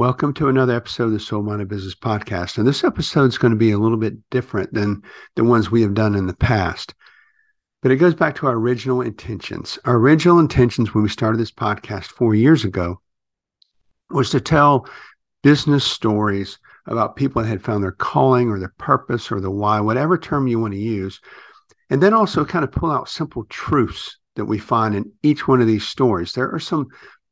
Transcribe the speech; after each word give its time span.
Welcome 0.00 0.32
to 0.32 0.48
another 0.48 0.74
episode 0.74 1.04
of 1.04 1.12
the 1.12 1.20
Soul 1.20 1.42
Minded 1.42 1.68
Business 1.68 1.94
Podcast. 1.94 2.56
And 2.56 2.66
this 2.66 2.84
episode 2.84 3.26
is 3.26 3.36
going 3.36 3.50
to 3.50 3.58
be 3.58 3.70
a 3.70 3.78
little 3.78 3.98
bit 3.98 4.14
different 4.30 4.72
than 4.72 5.02
the 5.36 5.44
ones 5.44 5.70
we 5.70 5.82
have 5.82 5.92
done 5.92 6.14
in 6.14 6.26
the 6.26 6.32
past. 6.32 6.94
But 7.82 7.92
it 7.92 7.96
goes 7.96 8.14
back 8.14 8.34
to 8.36 8.46
our 8.46 8.54
original 8.54 9.02
intentions. 9.02 9.78
Our 9.84 9.96
original 9.96 10.38
intentions 10.38 10.94
when 10.94 11.02
we 11.02 11.10
started 11.10 11.36
this 11.36 11.50
podcast 11.50 12.06
four 12.06 12.34
years 12.34 12.64
ago 12.64 13.02
was 14.08 14.30
to 14.30 14.40
tell 14.40 14.88
business 15.42 15.84
stories 15.84 16.58
about 16.86 17.16
people 17.16 17.42
that 17.42 17.48
had 17.48 17.62
found 17.62 17.84
their 17.84 17.92
calling 17.92 18.48
or 18.48 18.58
their 18.58 18.72
purpose 18.78 19.30
or 19.30 19.38
the 19.38 19.50
why, 19.50 19.80
whatever 19.80 20.16
term 20.16 20.48
you 20.48 20.58
want 20.58 20.72
to 20.72 20.80
use. 20.80 21.20
And 21.90 22.02
then 22.02 22.14
also 22.14 22.42
kind 22.46 22.64
of 22.64 22.72
pull 22.72 22.90
out 22.90 23.10
simple 23.10 23.44
truths 23.50 24.16
that 24.36 24.46
we 24.46 24.58
find 24.58 24.94
in 24.94 25.12
each 25.22 25.46
one 25.46 25.60
of 25.60 25.66
these 25.66 25.86
stories. 25.86 26.32
There 26.32 26.50
are 26.50 26.58
some 26.58 26.88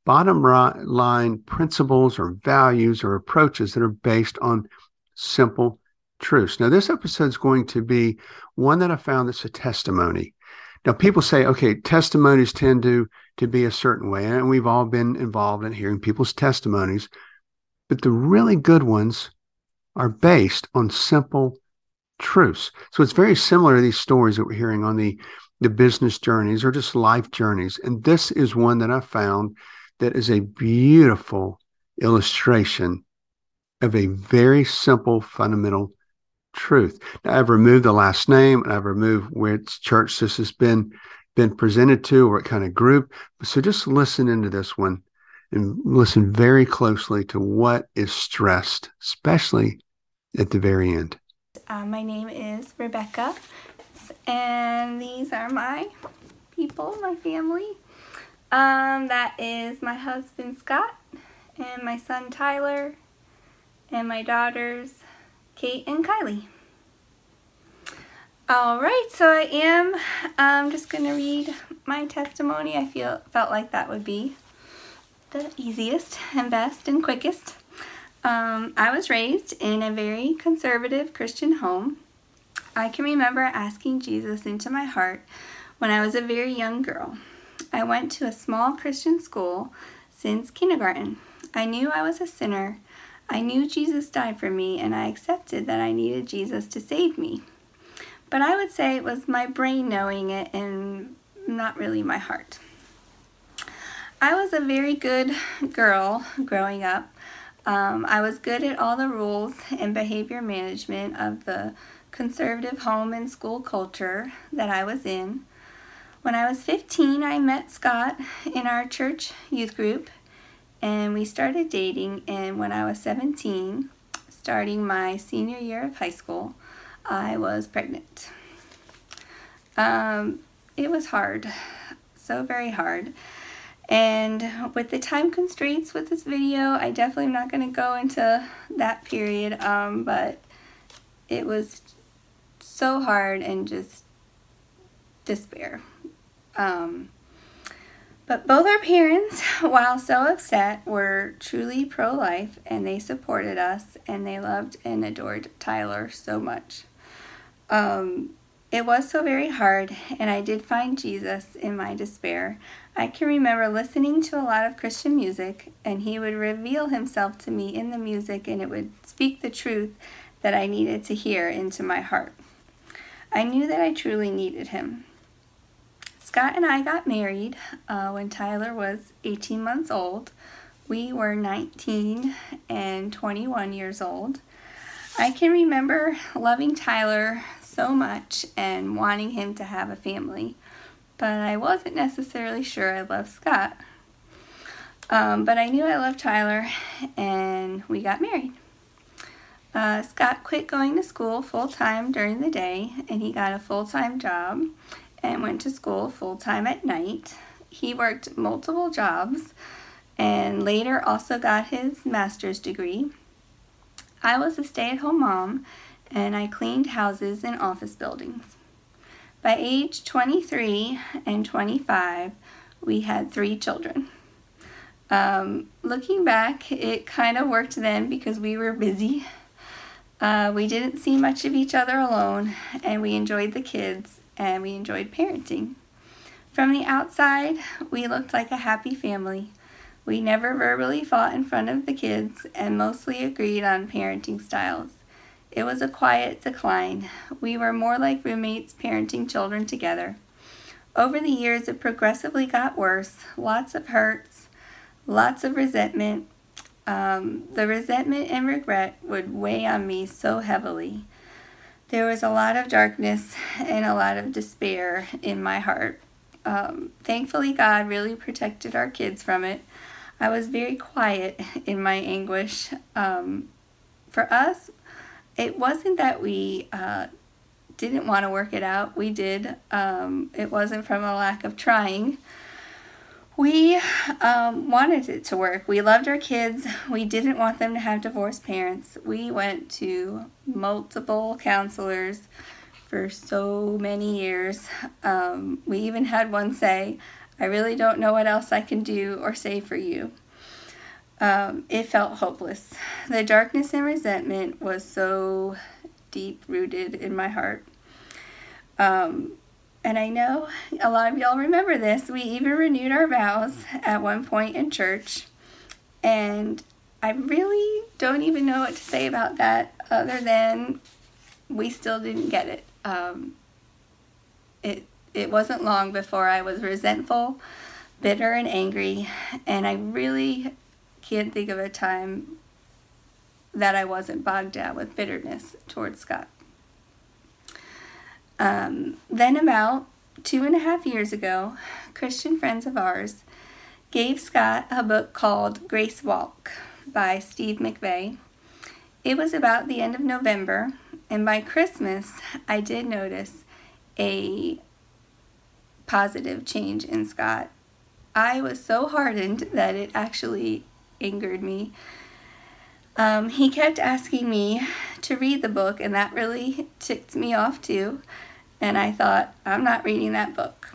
bottom 0.08 0.42
line 0.42 1.38
principles 1.40 2.18
or 2.18 2.30
values 2.42 3.04
or 3.04 3.14
approaches 3.14 3.74
that 3.74 3.82
are 3.82 3.90
based 3.90 4.38
on 4.40 4.66
simple 5.14 5.78
truths. 6.18 6.58
Now, 6.58 6.70
this 6.70 6.88
episode 6.88 7.26
is 7.26 7.36
going 7.36 7.66
to 7.66 7.82
be 7.82 8.16
one 8.54 8.78
that 8.78 8.90
I 8.90 8.96
found 8.96 9.28
that's 9.28 9.44
a 9.44 9.50
testimony. 9.50 10.32
Now, 10.86 10.94
people 10.94 11.20
say, 11.20 11.44
okay, 11.44 11.74
testimonies 11.74 12.54
tend 12.54 12.84
to 12.84 13.06
to 13.36 13.46
be 13.46 13.66
a 13.66 13.70
certain 13.70 14.10
way, 14.10 14.24
and 14.24 14.48
we've 14.48 14.66
all 14.66 14.86
been 14.86 15.14
involved 15.14 15.66
in 15.66 15.74
hearing 15.74 16.00
people's 16.00 16.32
testimonies. 16.32 17.10
But 17.90 18.00
the 18.00 18.10
really 18.10 18.56
good 18.56 18.84
ones 18.84 19.30
are 19.94 20.08
based 20.08 20.68
on 20.72 20.88
simple 20.88 21.58
truths. 22.18 22.72
So 22.92 23.02
it's 23.02 23.12
very 23.12 23.36
similar 23.36 23.76
to 23.76 23.82
these 23.82 24.00
stories 24.00 24.36
that 24.36 24.46
we're 24.46 24.54
hearing 24.54 24.84
on 24.84 24.96
the 24.96 25.20
the 25.60 25.68
business 25.68 26.18
journeys 26.18 26.64
or 26.64 26.70
just 26.70 26.94
life 26.94 27.30
journeys. 27.30 27.78
And 27.84 28.02
this 28.04 28.30
is 28.30 28.56
one 28.56 28.78
that 28.78 28.90
I 28.90 29.00
found 29.00 29.54
that 29.98 30.16
is 30.16 30.30
a 30.30 30.40
beautiful 30.40 31.60
illustration 32.00 33.04
of 33.80 33.94
a 33.94 34.06
very 34.06 34.64
simple 34.64 35.20
fundamental 35.20 35.92
truth. 36.54 36.98
Now, 37.24 37.38
I've 37.38 37.50
removed 37.50 37.84
the 37.84 37.92
last 37.92 38.28
name 38.28 38.62
and 38.62 38.72
I've 38.72 38.84
removed 38.84 39.30
which 39.30 39.80
church 39.80 40.18
this 40.18 40.36
has 40.38 40.52
been 40.52 40.92
been 41.36 41.54
presented 41.54 42.02
to 42.02 42.26
or 42.26 42.34
what 42.34 42.44
kind 42.44 42.64
of 42.64 42.74
group. 42.74 43.12
So 43.44 43.60
just 43.60 43.86
listen 43.86 44.26
into 44.26 44.50
this 44.50 44.76
one 44.76 45.04
and 45.52 45.78
listen 45.84 46.32
very 46.32 46.66
closely 46.66 47.24
to 47.26 47.38
what 47.38 47.86
is 47.94 48.12
stressed, 48.12 48.90
especially 49.00 49.80
at 50.36 50.50
the 50.50 50.58
very 50.58 50.92
end. 50.92 51.16
Uh, 51.68 51.84
my 51.84 52.02
name 52.02 52.28
is 52.28 52.74
Rebecca, 52.76 53.36
and 54.26 55.00
these 55.00 55.32
are 55.32 55.48
my 55.48 55.88
people, 56.56 56.96
my 57.00 57.14
family. 57.14 57.76
Um, 58.50 59.08
that 59.08 59.34
is 59.38 59.82
my 59.82 59.94
husband 59.94 60.56
Scott, 60.58 60.96
and 61.58 61.82
my 61.82 61.98
son 61.98 62.30
Tyler, 62.30 62.94
and 63.90 64.08
my 64.08 64.22
daughters 64.22 64.94
Kate 65.54 65.84
and 65.86 66.04
Kylie. 66.06 66.44
All 68.48 68.80
right, 68.80 69.08
so 69.10 69.28
I 69.28 69.42
am 69.52 69.94
um, 70.38 70.70
just 70.70 70.88
going 70.88 71.04
to 71.04 71.12
read 71.12 71.54
my 71.84 72.06
testimony. 72.06 72.78
I 72.78 72.86
feel 72.86 73.20
felt 73.30 73.50
like 73.50 73.72
that 73.72 73.90
would 73.90 74.04
be 74.04 74.36
the 75.32 75.52
easiest 75.58 76.18
and 76.34 76.50
best 76.50 76.88
and 76.88 77.04
quickest. 77.04 77.56
Um, 78.24 78.72
I 78.78 78.90
was 78.90 79.10
raised 79.10 79.52
in 79.60 79.82
a 79.82 79.92
very 79.92 80.32
conservative 80.32 81.12
Christian 81.12 81.58
home. 81.58 81.98
I 82.74 82.88
can 82.88 83.04
remember 83.04 83.42
asking 83.42 84.00
Jesus 84.00 84.46
into 84.46 84.70
my 84.70 84.84
heart 84.84 85.20
when 85.76 85.90
I 85.90 86.00
was 86.00 86.14
a 86.14 86.22
very 86.22 86.52
young 86.52 86.80
girl. 86.80 87.18
I 87.72 87.84
went 87.84 88.10
to 88.12 88.26
a 88.26 88.32
small 88.32 88.72
Christian 88.72 89.20
school 89.20 89.72
since 90.10 90.50
kindergarten. 90.50 91.18
I 91.54 91.64
knew 91.64 91.90
I 91.90 92.02
was 92.02 92.20
a 92.20 92.26
sinner. 92.26 92.78
I 93.28 93.40
knew 93.40 93.68
Jesus 93.68 94.08
died 94.08 94.40
for 94.40 94.50
me, 94.50 94.80
and 94.80 94.94
I 94.94 95.08
accepted 95.08 95.66
that 95.66 95.80
I 95.80 95.92
needed 95.92 96.26
Jesus 96.26 96.66
to 96.68 96.80
save 96.80 97.18
me. 97.18 97.42
But 98.30 98.42
I 98.42 98.56
would 98.56 98.70
say 98.70 98.96
it 98.96 99.04
was 99.04 99.28
my 99.28 99.46
brain 99.46 99.88
knowing 99.88 100.30
it 100.30 100.48
and 100.52 101.16
not 101.46 101.76
really 101.76 102.02
my 102.02 102.18
heart. 102.18 102.58
I 104.20 104.34
was 104.34 104.52
a 104.52 104.60
very 104.60 104.94
good 104.94 105.30
girl 105.72 106.24
growing 106.44 106.82
up. 106.82 107.14
Um, 107.64 108.06
I 108.08 108.20
was 108.20 108.38
good 108.38 108.64
at 108.64 108.78
all 108.78 108.96
the 108.96 109.08
rules 109.08 109.54
and 109.70 109.94
behavior 109.94 110.42
management 110.42 111.16
of 111.18 111.44
the 111.44 111.74
conservative 112.10 112.80
home 112.80 113.12
and 113.12 113.30
school 113.30 113.60
culture 113.60 114.32
that 114.52 114.68
I 114.70 114.84
was 114.84 115.04
in. 115.06 115.44
When 116.28 116.34
I 116.34 116.46
was 116.46 116.62
15, 116.62 117.22
I 117.22 117.38
met 117.38 117.70
Scott 117.70 118.20
in 118.54 118.66
our 118.66 118.86
church 118.86 119.32
youth 119.48 119.74
group 119.74 120.10
and 120.82 121.14
we 121.14 121.24
started 121.24 121.70
dating. 121.70 122.20
And 122.28 122.58
when 122.58 122.70
I 122.70 122.84
was 122.84 123.00
17, 123.00 123.88
starting 124.28 124.86
my 124.86 125.16
senior 125.16 125.56
year 125.56 125.86
of 125.86 125.96
high 125.96 126.10
school, 126.10 126.54
I 127.06 127.38
was 127.38 127.66
pregnant. 127.66 128.28
Um, 129.74 130.40
it 130.76 130.90
was 130.90 131.06
hard, 131.06 131.50
so 132.14 132.42
very 132.42 132.72
hard. 132.72 133.14
And 133.88 134.74
with 134.74 134.90
the 134.90 134.98
time 134.98 135.30
constraints 135.30 135.94
with 135.94 136.10
this 136.10 136.24
video, 136.24 136.72
I 136.72 136.90
definitely 136.90 137.24
am 137.24 137.32
not 137.32 137.50
going 137.50 137.66
to 137.66 137.74
go 137.74 137.94
into 137.94 138.46
that 138.76 139.06
period, 139.06 139.58
um, 139.62 140.04
but 140.04 140.42
it 141.30 141.46
was 141.46 141.80
so 142.60 143.00
hard 143.00 143.40
and 143.40 143.66
just 143.66 144.04
despair. 145.24 145.80
Um, 146.58 147.08
but 148.26 148.46
both 148.46 148.66
our 148.66 148.80
parents, 148.80 149.42
while 149.62 149.98
so 149.98 150.26
upset, 150.26 150.86
were 150.86 151.34
truly 151.40 151.86
pro 151.86 152.12
life 152.12 152.58
and 152.66 152.86
they 152.86 152.98
supported 152.98 153.56
us 153.56 153.96
and 154.06 154.26
they 154.26 154.38
loved 154.38 154.76
and 154.84 155.02
adored 155.02 155.48
Tyler 155.58 156.10
so 156.10 156.38
much. 156.38 156.84
Um, 157.70 158.30
it 158.70 158.84
was 158.84 159.10
so 159.10 159.22
very 159.22 159.48
hard, 159.48 159.96
and 160.18 160.28
I 160.28 160.42
did 160.42 160.62
find 160.62 160.98
Jesus 160.98 161.54
in 161.54 161.74
my 161.74 161.94
despair. 161.94 162.58
I 162.94 163.06
can 163.06 163.26
remember 163.26 163.66
listening 163.66 164.22
to 164.24 164.38
a 164.38 164.44
lot 164.44 164.66
of 164.66 164.76
Christian 164.76 165.16
music, 165.16 165.72
and 165.86 166.02
he 166.02 166.18
would 166.18 166.34
reveal 166.34 166.88
himself 166.88 167.38
to 167.38 167.50
me 167.50 167.74
in 167.74 167.90
the 167.90 167.98
music, 167.98 168.46
and 168.46 168.60
it 168.60 168.68
would 168.68 168.90
speak 169.06 169.40
the 169.40 169.48
truth 169.48 169.94
that 170.42 170.52
I 170.52 170.66
needed 170.66 171.02
to 171.04 171.14
hear 171.14 171.48
into 171.48 171.82
my 171.82 172.02
heart. 172.02 172.34
I 173.32 173.44
knew 173.44 173.66
that 173.68 173.80
I 173.80 173.94
truly 173.94 174.30
needed 174.30 174.68
him. 174.68 175.04
Scott 176.38 176.54
and 176.54 176.64
I 176.64 176.82
got 176.82 177.04
married 177.04 177.56
uh, 177.88 178.10
when 178.10 178.28
Tyler 178.28 178.72
was 178.72 179.12
18 179.24 179.60
months 179.60 179.90
old. 179.90 180.30
We 180.86 181.12
were 181.12 181.34
19 181.34 182.32
and 182.68 183.12
21 183.12 183.72
years 183.72 184.00
old. 184.00 184.40
I 185.18 185.32
can 185.32 185.50
remember 185.50 186.16
loving 186.36 186.76
Tyler 186.76 187.42
so 187.60 187.88
much 187.88 188.46
and 188.56 188.94
wanting 188.94 189.30
him 189.30 189.56
to 189.56 189.64
have 189.64 189.90
a 189.90 189.96
family, 189.96 190.54
but 191.16 191.40
I 191.40 191.56
wasn't 191.56 191.96
necessarily 191.96 192.62
sure 192.62 192.94
I 192.94 193.00
loved 193.00 193.30
Scott. 193.30 193.76
Um, 195.10 195.44
but 195.44 195.58
I 195.58 195.66
knew 195.66 195.86
I 195.86 195.96
loved 195.96 196.20
Tyler, 196.20 196.68
and 197.16 197.82
we 197.88 198.00
got 198.00 198.20
married. 198.20 198.52
Uh, 199.74 200.02
Scott 200.02 200.44
quit 200.44 200.68
going 200.68 200.94
to 200.94 201.02
school 201.02 201.42
full 201.42 201.66
time 201.66 202.12
during 202.12 202.40
the 202.40 202.50
day, 202.50 202.92
and 203.08 203.22
he 203.22 203.32
got 203.32 203.52
a 203.52 203.58
full 203.58 203.88
time 203.88 204.20
job 204.20 204.66
and 205.22 205.42
went 205.42 205.60
to 205.62 205.70
school 205.70 206.08
full 206.08 206.36
time 206.36 206.66
at 206.66 206.84
night. 206.84 207.34
He 207.70 207.94
worked 207.94 208.36
multiple 208.36 208.90
jobs 208.90 209.54
and 210.16 210.62
later 210.62 211.06
also 211.06 211.38
got 211.38 211.68
his 211.68 212.04
master's 212.04 212.58
degree. 212.58 213.10
I 214.22 214.38
was 214.38 214.58
a 214.58 214.64
stay 214.64 214.90
at 214.90 214.98
home 214.98 215.20
mom 215.20 215.64
and 216.10 216.34
I 216.34 216.46
cleaned 216.46 216.88
houses 216.88 217.44
and 217.44 217.60
office 217.60 217.94
buildings. 217.94 218.56
By 219.42 219.56
age 219.58 220.04
23 220.04 220.98
and 221.24 221.46
25, 221.46 222.32
we 222.80 223.02
had 223.02 223.30
three 223.30 223.56
children. 223.56 224.08
Um, 225.10 225.68
looking 225.82 226.24
back, 226.24 226.70
it 226.72 227.06
kind 227.06 227.38
of 227.38 227.48
worked 227.48 227.76
then 227.76 228.08
because 228.08 228.40
we 228.40 228.56
were 228.56 228.72
busy. 228.72 229.26
Uh, 230.20 230.50
we 230.52 230.66
didn't 230.66 230.98
see 230.98 231.16
much 231.16 231.44
of 231.44 231.54
each 231.54 231.74
other 231.74 231.98
alone, 231.98 232.54
and 232.82 233.00
we 233.00 233.14
enjoyed 233.14 233.52
the 233.52 233.62
kids 233.62 234.17
and 234.38 234.62
we 234.62 234.74
enjoyed 234.74 235.10
parenting. 235.10 235.74
From 236.52 236.72
the 236.72 236.84
outside, 236.84 237.56
we 237.90 238.06
looked 238.06 238.32
like 238.32 238.50
a 238.50 238.56
happy 238.58 238.94
family. 238.94 239.50
We 240.04 240.20
never 240.20 240.54
verbally 240.54 241.04
fought 241.04 241.34
in 241.34 241.44
front 241.44 241.68
of 241.68 241.84
the 241.84 241.92
kids 241.92 242.46
and 242.54 242.78
mostly 242.78 243.22
agreed 243.22 243.62
on 243.62 243.88
parenting 243.88 244.40
styles. 244.40 244.92
It 245.50 245.64
was 245.64 245.82
a 245.82 245.88
quiet 245.88 246.40
decline. 246.40 247.10
We 247.40 247.56
were 247.56 247.72
more 247.72 247.98
like 247.98 248.24
roommates 248.24 248.72
parenting 248.72 249.28
children 249.28 249.66
together. 249.66 250.16
Over 250.96 251.20
the 251.20 251.30
years, 251.30 251.68
it 251.68 251.80
progressively 251.80 252.46
got 252.46 252.78
worse. 252.78 253.16
Lots 253.36 253.74
of 253.74 253.88
hurts, 253.88 254.48
lots 255.06 255.44
of 255.44 255.56
resentment. 255.56 256.26
Um, 256.86 257.44
the 257.52 257.66
resentment 257.66 258.30
and 258.30 258.46
regret 258.46 258.98
would 259.02 259.34
weigh 259.34 259.66
on 259.66 259.86
me 259.86 260.06
so 260.06 260.40
heavily. 260.40 261.04
There 261.88 262.06
was 262.06 262.22
a 262.22 262.28
lot 262.28 262.56
of 262.56 262.68
darkness 262.68 263.34
and 263.58 263.84
a 263.84 263.94
lot 263.94 264.18
of 264.18 264.32
despair 264.32 265.08
in 265.22 265.42
my 265.42 265.58
heart. 265.58 266.00
Um, 266.44 266.92
thankfully, 267.02 267.52
God 267.52 267.88
really 267.88 268.14
protected 268.14 268.76
our 268.76 268.90
kids 268.90 269.22
from 269.22 269.42
it. 269.42 269.62
I 270.20 270.28
was 270.28 270.48
very 270.48 270.76
quiet 270.76 271.40
in 271.66 271.82
my 271.82 271.94
anguish. 271.94 272.70
Um, 272.94 273.48
for 274.10 274.32
us, 274.32 274.70
it 275.36 275.58
wasn't 275.58 275.96
that 275.96 276.20
we 276.20 276.68
uh, 276.72 277.06
didn't 277.78 278.06
want 278.06 278.24
to 278.24 278.30
work 278.30 278.52
it 278.52 278.62
out. 278.62 278.96
We 278.96 279.10
did. 279.10 279.56
Um, 279.70 280.30
it 280.34 280.50
wasn't 280.50 280.84
from 280.84 281.04
a 281.04 281.14
lack 281.14 281.44
of 281.44 281.56
trying. 281.56 282.18
We 283.38 283.80
um, 284.20 284.68
wanted 284.68 285.08
it 285.08 285.22
to 285.26 285.36
work. 285.36 285.68
We 285.68 285.80
loved 285.80 286.08
our 286.08 286.18
kids. 286.18 286.66
We 286.90 287.04
didn't 287.04 287.38
want 287.38 287.60
them 287.60 287.72
to 287.74 287.78
have 287.78 288.00
divorced 288.00 288.42
parents. 288.42 288.98
We 289.04 289.30
went 289.30 289.70
to 289.76 290.24
multiple 290.44 291.38
counselors 291.40 292.26
for 292.88 293.08
so 293.08 293.78
many 293.80 294.18
years. 294.20 294.66
Um, 295.04 295.62
we 295.66 295.78
even 295.78 296.06
had 296.06 296.32
one 296.32 296.52
say, 296.52 296.98
I 297.38 297.44
really 297.44 297.76
don't 297.76 298.00
know 298.00 298.10
what 298.10 298.26
else 298.26 298.50
I 298.50 298.60
can 298.60 298.82
do 298.82 299.20
or 299.22 299.36
say 299.36 299.60
for 299.60 299.76
you. 299.76 300.10
Um, 301.20 301.64
it 301.68 301.86
felt 301.86 302.18
hopeless. 302.18 302.74
The 303.08 303.22
darkness 303.22 303.72
and 303.72 303.84
resentment 303.84 304.60
was 304.60 304.84
so 304.84 305.54
deep 306.10 306.42
rooted 306.48 306.96
in 306.96 307.14
my 307.14 307.28
heart. 307.28 307.64
Um, 308.80 309.34
and 309.88 309.98
I 309.98 310.10
know 310.10 310.48
a 310.82 310.90
lot 310.90 311.10
of 311.10 311.18
y'all 311.18 311.38
remember 311.38 311.78
this. 311.78 312.10
We 312.10 312.20
even 312.20 312.52
renewed 312.52 312.92
our 312.92 313.06
vows 313.06 313.64
at 313.72 314.02
one 314.02 314.22
point 314.22 314.54
in 314.54 314.70
church. 314.70 315.28
And 316.02 316.62
I 317.02 317.12
really 317.12 317.84
don't 317.96 318.20
even 318.20 318.44
know 318.44 318.58
what 318.58 318.76
to 318.76 318.82
say 318.82 319.06
about 319.06 319.38
that 319.38 319.74
other 319.90 320.20
than 320.20 320.80
we 321.48 321.70
still 321.70 322.00
didn't 322.00 322.28
get 322.28 322.48
it. 322.48 322.64
Um, 322.84 323.36
it 324.62 324.84
it 325.14 325.30
wasn't 325.30 325.64
long 325.64 325.90
before 325.90 326.28
I 326.28 326.42
was 326.42 326.62
resentful, 326.62 327.40
bitter, 328.02 328.32
and 328.32 328.46
angry, 328.46 329.08
and 329.46 329.66
I 329.66 329.72
really 329.72 330.54
can't 331.00 331.32
think 331.32 331.48
of 331.48 331.58
a 331.58 331.70
time 331.70 332.36
that 333.54 333.74
I 333.74 333.86
wasn't 333.86 334.22
bogged 334.22 334.52
down 334.52 334.76
with 334.76 334.94
bitterness 334.94 335.56
towards 335.66 336.00
Scott. 336.00 336.28
Um, 338.38 338.98
then, 339.10 339.36
about 339.36 339.86
two 340.22 340.44
and 340.44 340.54
a 340.54 340.60
half 340.60 340.86
years 340.86 341.12
ago, 341.12 341.56
Christian 341.94 342.38
friends 342.38 342.66
of 342.66 342.76
ours 342.76 343.24
gave 343.90 344.20
Scott 344.20 344.66
a 344.70 344.82
book 344.82 345.12
called 345.12 345.66
Grace 345.66 346.04
Walk 346.04 346.50
by 346.86 347.18
Steve 347.18 347.58
McVey. 347.58 348.16
It 349.04 349.16
was 349.16 349.32
about 349.32 349.68
the 349.68 349.80
end 349.80 349.94
of 349.94 350.00
November, 350.00 350.72
and 351.08 351.24
by 351.24 351.40
Christmas, 351.40 352.12
I 352.48 352.60
did 352.60 352.86
notice 352.86 353.44
a 353.98 354.60
positive 355.86 356.44
change 356.44 356.84
in 356.84 357.06
Scott. 357.06 357.50
I 358.14 358.40
was 358.40 358.62
so 358.62 358.88
hardened 358.88 359.48
that 359.52 359.74
it 359.74 359.90
actually 359.94 360.64
angered 361.00 361.42
me. 361.42 361.72
Um, 362.96 363.28
he 363.28 363.48
kept 363.48 363.78
asking 363.78 364.28
me 364.28 364.66
to 365.02 365.16
read 365.16 365.40
the 365.40 365.48
book, 365.48 365.80
and 365.80 365.94
that 365.94 366.12
really 366.12 366.68
ticked 366.78 367.14
me 367.14 367.32
off 367.32 367.62
too. 367.62 368.02
And 368.60 368.76
I 368.76 368.92
thought, 368.92 369.34
I'm 369.46 369.62
not 369.62 369.84
reading 369.84 370.12
that 370.12 370.34
book. 370.34 370.74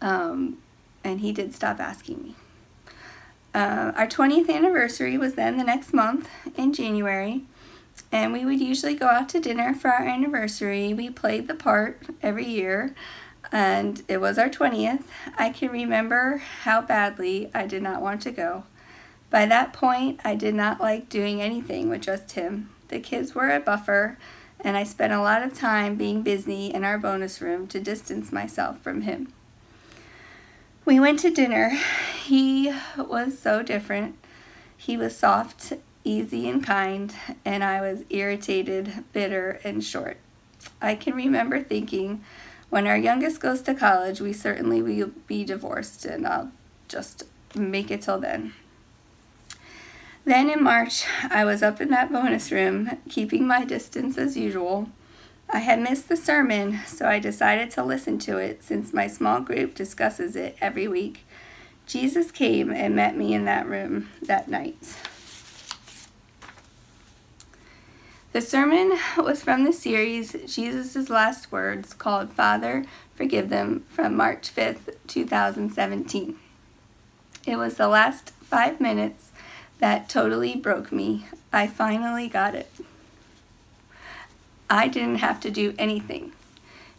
Um, 0.00 0.58
and 1.02 1.20
he 1.20 1.32
did 1.32 1.54
stop 1.54 1.80
asking 1.80 2.22
me. 2.22 2.34
Uh, 3.54 3.92
our 3.96 4.06
20th 4.06 4.50
anniversary 4.50 5.16
was 5.16 5.34
then 5.34 5.56
the 5.56 5.64
next 5.64 5.94
month 5.94 6.28
in 6.56 6.74
January, 6.74 7.42
and 8.12 8.32
we 8.32 8.44
would 8.44 8.60
usually 8.60 8.94
go 8.94 9.06
out 9.06 9.30
to 9.30 9.40
dinner 9.40 9.72
for 9.72 9.88
our 9.88 10.04
anniversary. 10.04 10.92
We 10.92 11.08
played 11.08 11.48
the 11.48 11.54
part 11.54 12.02
every 12.22 12.44
year, 12.44 12.94
and 13.50 14.02
it 14.08 14.20
was 14.20 14.36
our 14.36 14.50
20th. 14.50 15.04
I 15.38 15.48
can 15.48 15.70
remember 15.70 16.42
how 16.64 16.82
badly 16.82 17.50
I 17.54 17.66
did 17.66 17.82
not 17.82 18.02
want 18.02 18.20
to 18.22 18.30
go. 18.30 18.64
By 19.30 19.46
that 19.46 19.72
point, 19.72 20.20
I 20.24 20.34
did 20.34 20.54
not 20.54 20.80
like 20.80 21.08
doing 21.08 21.40
anything 21.40 21.88
with 21.88 22.02
just 22.02 22.32
him. 22.32 22.70
The 22.88 23.00
kids 23.00 23.34
were 23.34 23.50
a 23.50 23.60
buffer, 23.60 24.18
and 24.66 24.76
I 24.76 24.82
spent 24.82 25.12
a 25.12 25.20
lot 25.20 25.44
of 25.44 25.54
time 25.54 25.94
being 25.94 26.22
busy 26.22 26.66
in 26.66 26.82
our 26.82 26.98
bonus 26.98 27.40
room 27.40 27.68
to 27.68 27.78
distance 27.78 28.32
myself 28.32 28.80
from 28.80 29.02
him. 29.02 29.32
We 30.84 30.98
went 30.98 31.20
to 31.20 31.30
dinner. 31.30 31.78
He 32.24 32.74
was 32.98 33.38
so 33.38 33.62
different. 33.62 34.16
He 34.76 34.96
was 34.96 35.16
soft, 35.16 35.74
easy, 36.02 36.48
and 36.48 36.66
kind, 36.66 37.14
and 37.44 37.62
I 37.62 37.80
was 37.80 38.02
irritated, 38.10 39.04
bitter, 39.12 39.60
and 39.62 39.84
short. 39.84 40.16
I 40.82 40.96
can 40.96 41.14
remember 41.14 41.62
thinking, 41.62 42.24
when 42.68 42.88
our 42.88 42.98
youngest 42.98 43.40
goes 43.40 43.62
to 43.62 43.74
college, 43.74 44.20
we 44.20 44.32
certainly 44.32 44.82
will 44.82 45.12
be 45.28 45.44
divorced, 45.44 46.04
and 46.04 46.26
I'll 46.26 46.50
just 46.88 47.22
make 47.54 47.92
it 47.92 48.02
till 48.02 48.18
then. 48.18 48.52
Then 50.26 50.50
in 50.50 50.60
March, 50.60 51.04
I 51.30 51.44
was 51.44 51.62
up 51.62 51.80
in 51.80 51.90
that 51.90 52.10
bonus 52.10 52.50
room, 52.50 52.98
keeping 53.08 53.46
my 53.46 53.64
distance 53.64 54.18
as 54.18 54.36
usual. 54.36 54.88
I 55.48 55.60
had 55.60 55.78
missed 55.80 56.08
the 56.08 56.16
sermon, 56.16 56.80
so 56.84 57.06
I 57.06 57.20
decided 57.20 57.70
to 57.70 57.84
listen 57.84 58.18
to 58.18 58.38
it 58.38 58.64
since 58.64 58.92
my 58.92 59.06
small 59.06 59.40
group 59.40 59.76
discusses 59.76 60.34
it 60.34 60.56
every 60.60 60.88
week. 60.88 61.24
Jesus 61.86 62.32
came 62.32 62.72
and 62.72 62.96
met 62.96 63.16
me 63.16 63.34
in 63.34 63.44
that 63.44 63.68
room 63.68 64.08
that 64.20 64.48
night. 64.48 64.96
The 68.32 68.40
sermon 68.40 68.98
was 69.16 69.44
from 69.44 69.62
the 69.62 69.72
series 69.72 70.34
Jesus' 70.52 71.08
Last 71.08 71.52
Words 71.52 71.94
called 71.94 72.32
Father, 72.32 72.84
Forgive 73.14 73.48
Them 73.48 73.84
from 73.90 74.16
March 74.16 74.52
5th, 74.52 74.96
2017. 75.06 76.36
It 77.46 77.56
was 77.58 77.76
the 77.76 77.86
last 77.86 78.30
five 78.42 78.80
minutes 78.80 79.30
that 79.78 80.08
totally 80.08 80.56
broke 80.56 80.90
me. 80.90 81.26
I 81.52 81.66
finally 81.66 82.28
got 82.28 82.54
it. 82.54 82.70
I 84.68 84.88
didn't 84.88 85.16
have 85.16 85.40
to 85.40 85.50
do 85.50 85.74
anything. 85.78 86.32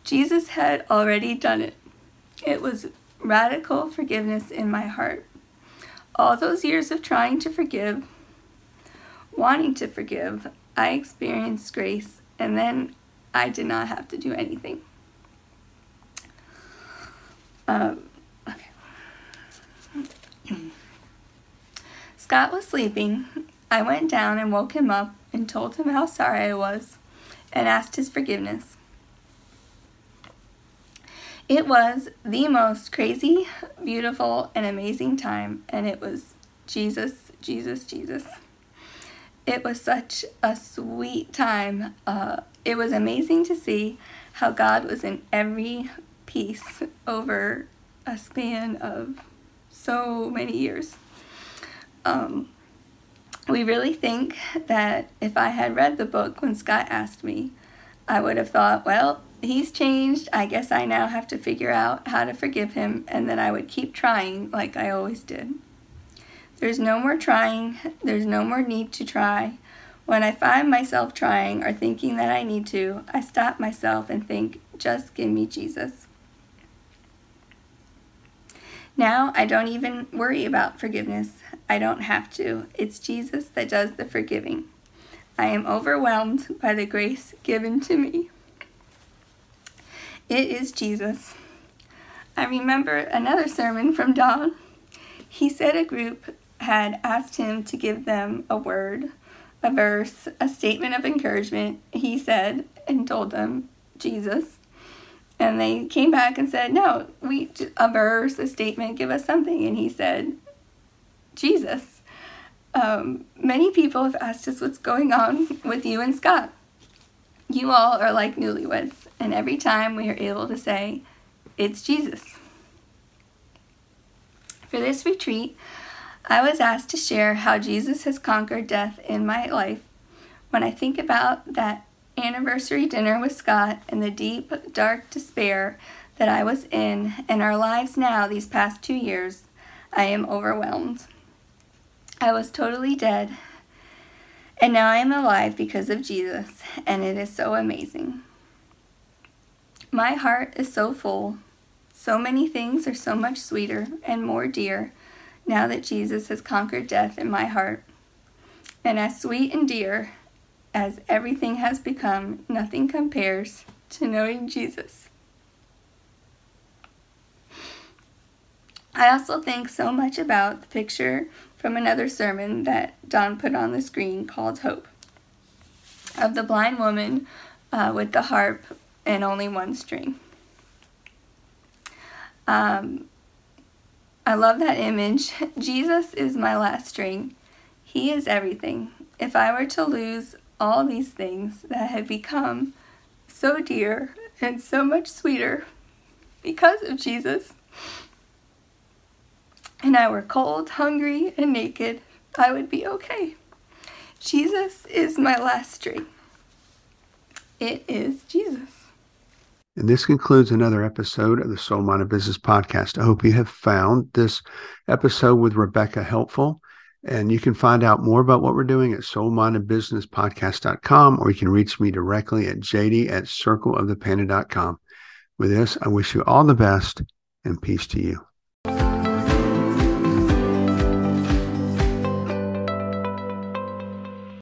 Jesus 0.03 0.49
had 0.49 0.85
already 0.89 1.35
done 1.35 1.61
it. 1.61 1.73
It 2.45 2.61
was 2.61 2.87
radical 3.19 3.89
forgiveness 3.89 4.51
in 4.51 4.71
my 4.71 4.87
heart. 4.87 5.25
All 6.15 6.37
those 6.37 6.63
years 6.63 6.91
of 6.91 7.01
trying 7.01 7.39
to 7.39 7.49
forgive, 7.49 8.05
wanting 9.35 9.73
to 9.75 9.87
forgive, 9.87 10.47
I 10.75 10.91
experienced 10.91 11.73
grace, 11.73 12.21
and 12.39 12.57
then 12.57 12.95
I 13.33 13.49
did 13.49 13.65
not 13.65 13.87
have 13.87 14.07
to 14.09 14.17
do 14.17 14.33
anything. 14.33 14.81
Um, 17.67 18.09
Scott 22.27 22.51
was 22.51 22.67
sleeping. 22.67 23.23
I 23.71 23.81
went 23.81 24.11
down 24.11 24.37
and 24.37 24.51
woke 24.51 24.73
him 24.73 24.91
up 24.91 25.15
and 25.31 25.47
told 25.47 25.77
him 25.77 25.87
how 25.87 26.05
sorry 26.05 26.41
I 26.41 26.55
was 26.55 26.97
and 27.53 27.69
asked 27.69 27.95
his 27.95 28.09
forgiveness. 28.09 28.75
It 31.47 31.69
was 31.69 32.09
the 32.25 32.49
most 32.49 32.91
crazy, 32.91 33.47
beautiful, 33.81 34.51
and 34.53 34.65
amazing 34.65 35.15
time, 35.15 35.63
and 35.69 35.87
it 35.87 36.01
was 36.01 36.33
Jesus, 36.65 37.31
Jesus, 37.41 37.85
Jesus. 37.85 38.25
It 39.45 39.63
was 39.63 39.79
such 39.79 40.25
a 40.43 40.53
sweet 40.57 41.31
time. 41.31 41.95
Uh, 42.05 42.41
it 42.65 42.75
was 42.75 42.91
amazing 42.91 43.45
to 43.45 43.55
see 43.55 43.99
how 44.33 44.51
God 44.51 44.83
was 44.83 45.05
in 45.05 45.21
every 45.31 45.89
piece 46.25 46.83
over 47.07 47.67
a 48.05 48.17
span 48.17 48.75
of 48.75 49.21
so 49.69 50.29
many 50.29 50.57
years. 50.57 50.97
Um, 52.07 52.49
we 53.49 53.63
really 53.63 53.93
think 53.93 54.37
that 54.67 55.09
if 55.19 55.35
I 55.35 55.49
had 55.49 55.75
read 55.75 55.97
the 55.97 56.05
book 56.05 56.41
when 56.41 56.55
Scott 56.55 56.87
asked 56.89 57.23
me, 57.23 57.51
I 58.07 58.21
would 58.21 58.37
have 58.37 58.49
thought, 58.49 58.85
well, 58.85 59.21
he's 59.41 59.71
changed. 59.71 60.29
I 60.31 60.45
guess 60.45 60.71
I 60.71 60.85
now 60.85 61.07
have 61.07 61.27
to 61.27 61.37
figure 61.37 61.71
out 61.71 62.07
how 62.07 62.23
to 62.23 62.33
forgive 62.33 62.73
him, 62.73 63.03
and 63.09 63.29
then 63.29 63.39
I 63.39 63.51
would 63.51 63.67
keep 63.67 63.93
trying 63.93 64.49
like 64.51 64.77
I 64.77 64.89
always 64.89 65.21
did. 65.21 65.53
There's 66.59 66.79
no 66.79 66.97
more 66.99 67.17
trying, 67.17 67.77
there's 68.01 68.25
no 68.25 68.43
more 68.43 68.61
need 68.61 68.93
to 68.93 69.05
try. 69.05 69.57
When 70.05 70.23
I 70.23 70.31
find 70.31 70.69
myself 70.69 71.13
trying 71.13 71.61
or 71.63 71.73
thinking 71.73 72.15
that 72.15 72.31
I 72.31 72.43
need 72.43 72.65
to, 72.67 73.03
I 73.13 73.19
stop 73.19 73.59
myself 73.59 74.09
and 74.09 74.25
think, 74.25 74.61
just 74.77 75.13
give 75.13 75.29
me 75.29 75.45
Jesus. 75.45 76.07
Now 78.97 79.31
I 79.35 79.45
don't 79.45 79.67
even 79.67 80.07
worry 80.11 80.43
about 80.43 80.79
forgiveness. 80.79 81.33
I 81.69 81.77
don't 81.77 82.01
have 82.01 82.33
to. 82.33 82.65
It's 82.73 82.97
Jesus 82.97 83.45
that 83.49 83.69
does 83.69 83.91
the 83.91 84.05
forgiving. 84.05 84.65
I 85.37 85.47
am 85.47 85.67
overwhelmed 85.67 86.59
by 86.59 86.73
the 86.73 86.87
grace 86.87 87.35
given 87.43 87.79
to 87.81 87.95
me. 87.95 88.31
It 90.27 90.49
is 90.49 90.71
Jesus. 90.71 91.35
I 92.35 92.45
remember 92.45 92.97
another 92.97 93.47
sermon 93.47 93.93
from 93.93 94.15
Don. 94.15 94.55
He 95.29 95.47
said 95.47 95.75
a 95.75 95.85
group 95.85 96.35
had 96.59 96.99
asked 97.03 97.35
him 97.35 97.63
to 97.65 97.77
give 97.77 98.05
them 98.05 98.45
a 98.49 98.57
word, 98.57 99.11
a 99.61 99.71
verse, 99.71 100.27
a 100.39 100.49
statement 100.49 100.95
of 100.95 101.05
encouragement. 101.05 101.79
He 101.91 102.17
said 102.17 102.65
and 102.87 103.07
told 103.07 103.29
them, 103.29 103.69
Jesus. 103.99 104.56
And 105.39 105.59
they 105.59 105.85
came 105.85 106.09
back 106.09 106.37
and 106.37 106.49
said, 106.49 106.73
No, 106.73 107.07
we 107.21 107.49
a 107.77 107.91
verse, 107.91 108.39
a 108.39 108.47
statement, 108.47 108.97
give 108.97 109.11
us 109.11 109.25
something. 109.25 109.65
And 109.65 109.77
he 109.77 109.89
said, 109.89 110.33
Jesus. 111.35 112.01
Um, 112.73 113.25
many 113.35 113.71
people 113.71 114.03
have 114.03 114.15
asked 114.15 114.47
us 114.47 114.61
what's 114.61 114.77
going 114.77 115.11
on 115.11 115.47
with 115.63 115.85
you 115.85 116.01
and 116.01 116.15
Scott. 116.15 116.51
You 117.49 117.71
all 117.71 117.93
are 117.99 118.11
like 118.11 118.35
newlyweds, 118.35 119.07
and 119.19 119.33
every 119.33 119.57
time 119.57 119.95
we 119.95 120.09
are 120.09 120.17
able 120.17 120.47
to 120.47 120.57
say, 120.57 121.01
It's 121.57 121.81
Jesus. 121.81 122.35
For 124.67 124.79
this 124.79 125.05
retreat, 125.05 125.55
I 126.25 126.47
was 126.47 126.59
asked 126.59 126.89
to 126.89 126.97
share 126.97 127.35
how 127.35 127.57
Jesus 127.57 128.03
has 128.03 128.19
conquered 128.19 128.67
death 128.67 128.99
in 129.07 129.25
my 129.25 129.45
life. 129.45 129.79
When 130.49 130.61
I 130.61 130.71
think 130.71 130.97
about 130.97 131.53
that 131.53 131.86
anniversary 132.17 132.85
dinner 132.85 133.19
with 133.19 133.31
Scott 133.31 133.81
and 133.87 134.01
the 134.01 134.11
deep, 134.11 134.51
dark 134.73 135.09
despair 135.09 135.77
that 136.17 136.27
I 136.27 136.43
was 136.43 136.65
in 136.71 137.13
and 137.29 137.41
our 137.41 137.55
lives 137.55 137.95
now 137.95 138.27
these 138.27 138.47
past 138.47 138.81
two 138.81 138.95
years, 138.95 139.43
I 139.93 140.05
am 140.05 140.25
overwhelmed. 140.25 141.05
I 142.19 142.33
was 142.33 142.49
totally 142.49 142.95
dead, 142.95 143.37
and 144.59 144.73
now 144.73 144.89
I 144.89 144.97
am 144.97 145.11
alive 145.11 145.55
because 145.55 145.89
of 145.89 146.01
Jesus, 146.01 146.63
and 146.85 147.03
it 147.03 147.15
is 147.15 147.31
so 147.31 147.53
amazing. 147.53 148.21
My 149.91 150.13
heart 150.13 150.53
is 150.57 150.73
so 150.73 150.93
full. 150.93 151.37
So 151.93 152.17
many 152.17 152.47
things 152.47 152.87
are 152.87 152.95
so 152.95 153.15
much 153.15 153.37
sweeter 153.37 153.87
and 154.03 154.23
more 154.23 154.47
dear 154.47 154.91
now 155.45 155.67
that 155.67 155.83
Jesus 155.83 156.27
has 156.27 156.41
conquered 156.41 156.87
death 156.87 157.17
in 157.17 157.29
my 157.29 157.45
heart. 157.45 157.83
And 158.83 158.99
as 158.99 159.21
sweet 159.21 159.53
and 159.53 159.67
dear 159.67 160.11
as 160.77 161.01
everything 161.09 161.55
has 161.55 161.79
become, 161.79 162.45
nothing 162.47 162.87
compares 162.87 163.65
to 163.89 164.07
knowing 164.07 164.47
Jesus. 164.47 165.09
I 168.93 169.09
also 169.09 169.41
think 169.41 169.69
so 169.69 169.91
much 169.91 170.19
about 170.19 170.61
the 170.61 170.67
picture 170.67 171.29
from 171.57 171.77
another 171.77 172.07
sermon 172.07 172.63
that 172.65 172.93
Don 173.09 173.39
put 173.39 173.55
on 173.55 173.71
the 173.71 173.81
screen 173.81 174.27
called 174.27 174.59
Hope 174.59 174.87
of 176.15 176.35
the 176.35 176.43
blind 176.43 176.77
woman 176.77 177.25
uh, 177.73 177.91
with 177.95 178.11
the 178.11 178.23
harp 178.23 178.63
and 179.03 179.23
only 179.23 179.47
one 179.47 179.73
string. 179.73 180.19
Um, 182.45 183.05
I 184.27 184.35
love 184.35 184.59
that 184.59 184.77
image. 184.77 185.33
Jesus 185.57 186.13
is 186.13 186.37
my 186.37 186.55
last 186.55 186.85
string. 186.85 187.33
He 187.83 188.11
is 188.11 188.27
everything. 188.27 188.91
If 189.17 189.35
I 189.35 189.51
were 189.51 189.65
to 189.69 189.83
lose 189.83 190.35
all 190.59 190.85
these 190.85 191.09
things 191.09 191.61
that 191.63 191.89
had 191.89 192.07
become 192.07 192.73
so 193.27 193.59
dear 193.59 194.15
and 194.41 194.61
so 194.61 194.83
much 194.83 195.07
sweeter 195.07 195.65
because 196.41 196.81
of 196.83 196.97
Jesus, 196.97 197.53
and 199.83 199.95
I 199.95 200.09
were 200.09 200.21
cold, 200.21 200.69
hungry, 200.71 201.33
and 201.37 201.53
naked, 201.53 202.01
I 202.37 202.51
would 202.51 202.69
be 202.69 202.85
okay. 202.87 203.35
Jesus 204.19 204.85
is 204.85 205.17
my 205.17 205.37
last 205.37 205.73
string. 205.73 206.05
It 207.59 207.83
is 207.87 208.23
Jesus. 208.23 208.69
And 209.75 209.87
this 209.87 210.05
concludes 210.05 210.51
another 210.51 210.83
episode 210.83 211.39
of 211.39 211.49
the 211.49 211.57
Soul 211.57 211.81
Minded 211.81 212.09
Business 212.09 212.37
Podcast. 212.37 212.97
I 212.97 213.03
hope 213.03 213.23
you 213.23 213.33
have 213.33 213.49
found 213.49 214.09
this 214.13 214.41
episode 214.87 215.35
with 215.35 215.53
Rebecca 215.53 216.03
helpful. 216.03 216.61
And 217.03 217.31
you 217.31 217.39
can 217.39 217.53
find 217.53 217.83
out 217.83 218.03
more 218.03 218.21
about 218.21 218.41
what 218.41 218.55
we're 218.55 218.63
doing 218.63 218.93
at 218.93 219.01
soulmindedbusinesspodcast.com 219.01 221.19
or 221.19 221.29
you 221.29 221.37
can 221.37 221.49
reach 221.49 221.79
me 221.79 221.91
directly 221.91 222.47
at 222.47 222.59
jd 222.59 223.07
at 223.09 223.25
circleofthepanda.com. 223.25 224.79
With 225.37 225.51
this, 225.51 225.77
I 225.81 225.89
wish 225.89 226.15
you 226.15 226.23
all 226.23 226.43
the 226.43 226.55
best 226.55 227.03
and 227.45 227.61
peace 227.61 227.85
to 227.87 228.01
you. 228.01 228.25